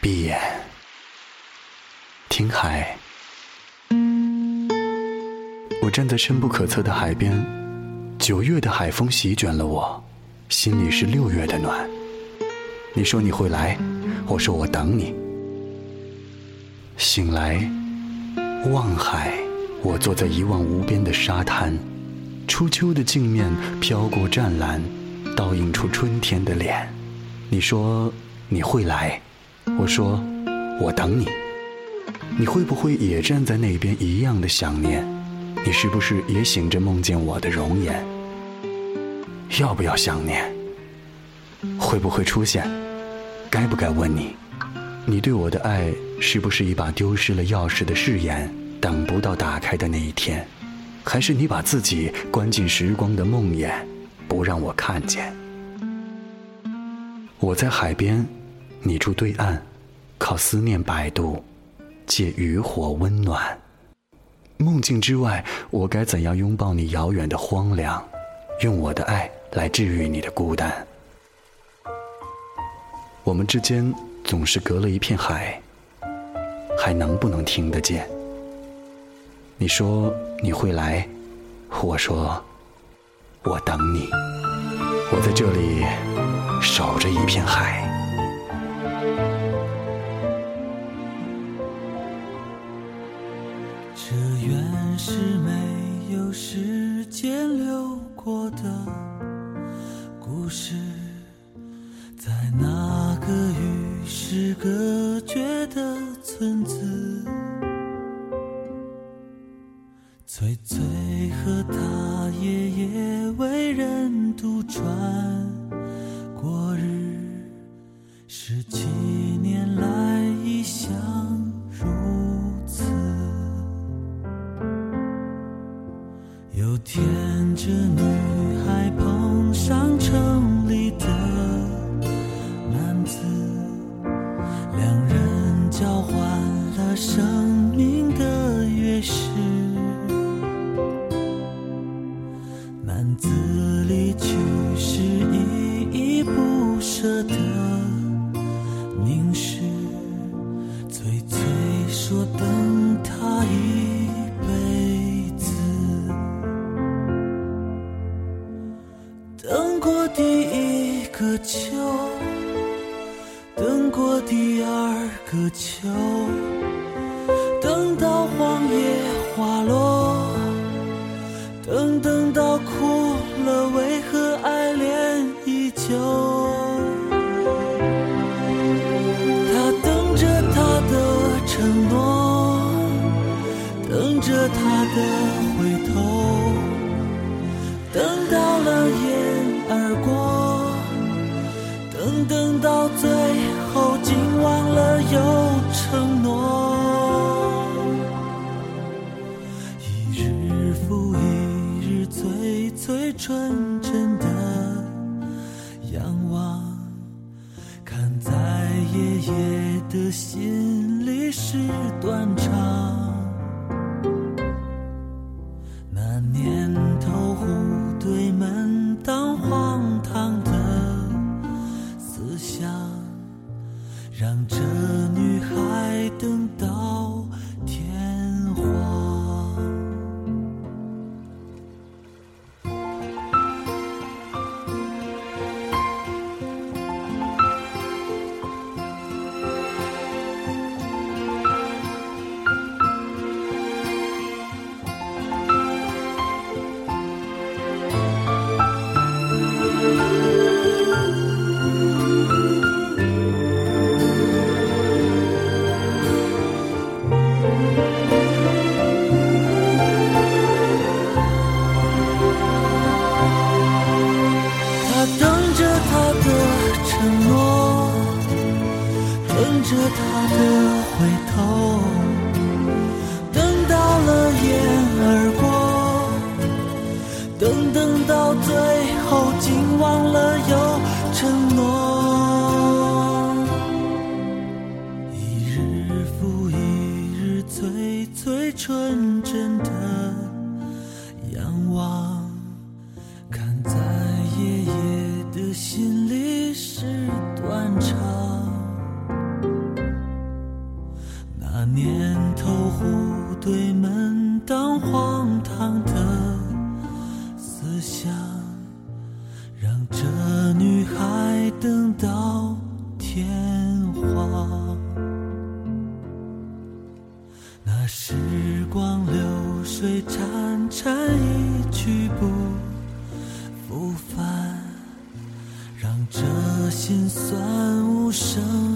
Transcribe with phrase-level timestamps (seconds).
[0.00, 0.38] 闭眼，
[2.28, 2.96] 听海。
[5.82, 7.44] 我站在深不可测的海边，
[8.16, 10.00] 九月的海风席卷了我，
[10.48, 11.84] 心里是六月的暖。
[12.94, 13.76] 你说你会来，
[14.28, 15.12] 我说我等你。
[16.96, 17.68] 醒来，
[18.70, 19.34] 望海，
[19.82, 21.76] 我坐在一望无边的沙滩，
[22.46, 24.80] 初秋的镜面飘过湛蓝，
[25.36, 26.88] 倒映出春天的脸。
[27.50, 28.12] 你说
[28.48, 29.20] 你会来，
[29.76, 30.22] 我说
[30.80, 31.26] 我等你。
[32.38, 35.04] 你会不会也站在那边一样的想念？
[35.66, 38.04] 你是不是也醒着梦见我的容颜？
[39.58, 40.48] 要不要想念？
[41.78, 42.64] 会不会出现？
[43.50, 44.36] 该不该问你？
[45.04, 45.90] 你对我的爱
[46.20, 48.48] 是不是一把丢失了钥匙的誓言，
[48.80, 50.46] 等不到打开的那一天？
[51.02, 53.72] 还是你把自己关进时光的梦魇，
[54.28, 55.34] 不让我看见？
[57.40, 58.24] 我在海边，
[58.82, 59.60] 你住对岸，
[60.18, 61.42] 靠思念摆渡，
[62.06, 63.58] 借渔火温暖。
[64.56, 68.02] 梦境之外，我该怎样拥抱你遥远的荒凉，
[68.62, 70.86] 用我的爱来治愈你的孤单？
[73.24, 73.94] 我们之间。
[74.24, 75.58] 总是隔了一片海，
[76.78, 78.06] 还能不能听得见？
[79.56, 81.08] 你说你会来，
[81.82, 82.44] 我说
[83.42, 84.06] 我等你。
[85.10, 85.82] 我在这里
[86.60, 87.97] 守着一片海。
[94.98, 98.62] 是没有时间流过的
[100.18, 100.74] 故事，
[102.16, 107.24] 在那个与世隔绝的村子，
[110.26, 110.76] 翠翠
[111.30, 114.84] 和他爷爷为人独传
[116.34, 117.14] 过日，
[118.26, 118.84] 十几
[126.84, 127.04] 天
[127.56, 128.02] 这女
[128.66, 131.06] 孩碰上城里的
[132.72, 133.18] 男子，
[134.76, 135.18] 两人。
[135.70, 136.18] 交换
[136.76, 137.24] 了生
[137.76, 139.28] 命的钥匙，
[142.82, 143.28] 男子
[143.88, 144.34] 离去
[144.76, 147.36] 时依依不舍的
[159.88, 161.72] 过第一个秋。
[163.56, 165.88] 等过第二个秋，
[167.62, 168.76] 等到黄叶
[169.34, 170.28] 花落，
[171.66, 173.14] 等等到哭
[173.46, 175.96] 了，为何爱恋依旧？
[179.50, 180.92] 他等着他的
[181.46, 181.96] 承诺，
[183.88, 184.96] 等着他的
[185.56, 185.96] 回头，
[192.08, 193.08] 等等到最。
[193.74, 195.20] 后竟忘了有
[195.72, 197.60] 承诺，
[200.16, 201.18] 一日复一
[201.84, 204.24] 日，最最纯真的
[205.92, 206.62] 仰望，
[207.84, 208.32] 看在
[208.94, 211.58] 爷爷的心里是
[212.00, 212.97] 断肠。
[295.52, 296.84] 心里是
[297.36, 297.96] 断肠
[301.38, 302.84] 那年头湖
[303.40, 306.38] 对门当荒唐的
[307.36, 308.12] 思想
[309.60, 310.04] 让这
[310.58, 312.56] 女孩等到
[312.98, 313.26] 天
[313.92, 314.76] 荒。
[317.64, 318.14] 那时
[318.70, 320.02] 光流水
[326.88, 327.36] 心酸
[327.86, 328.67] 无声。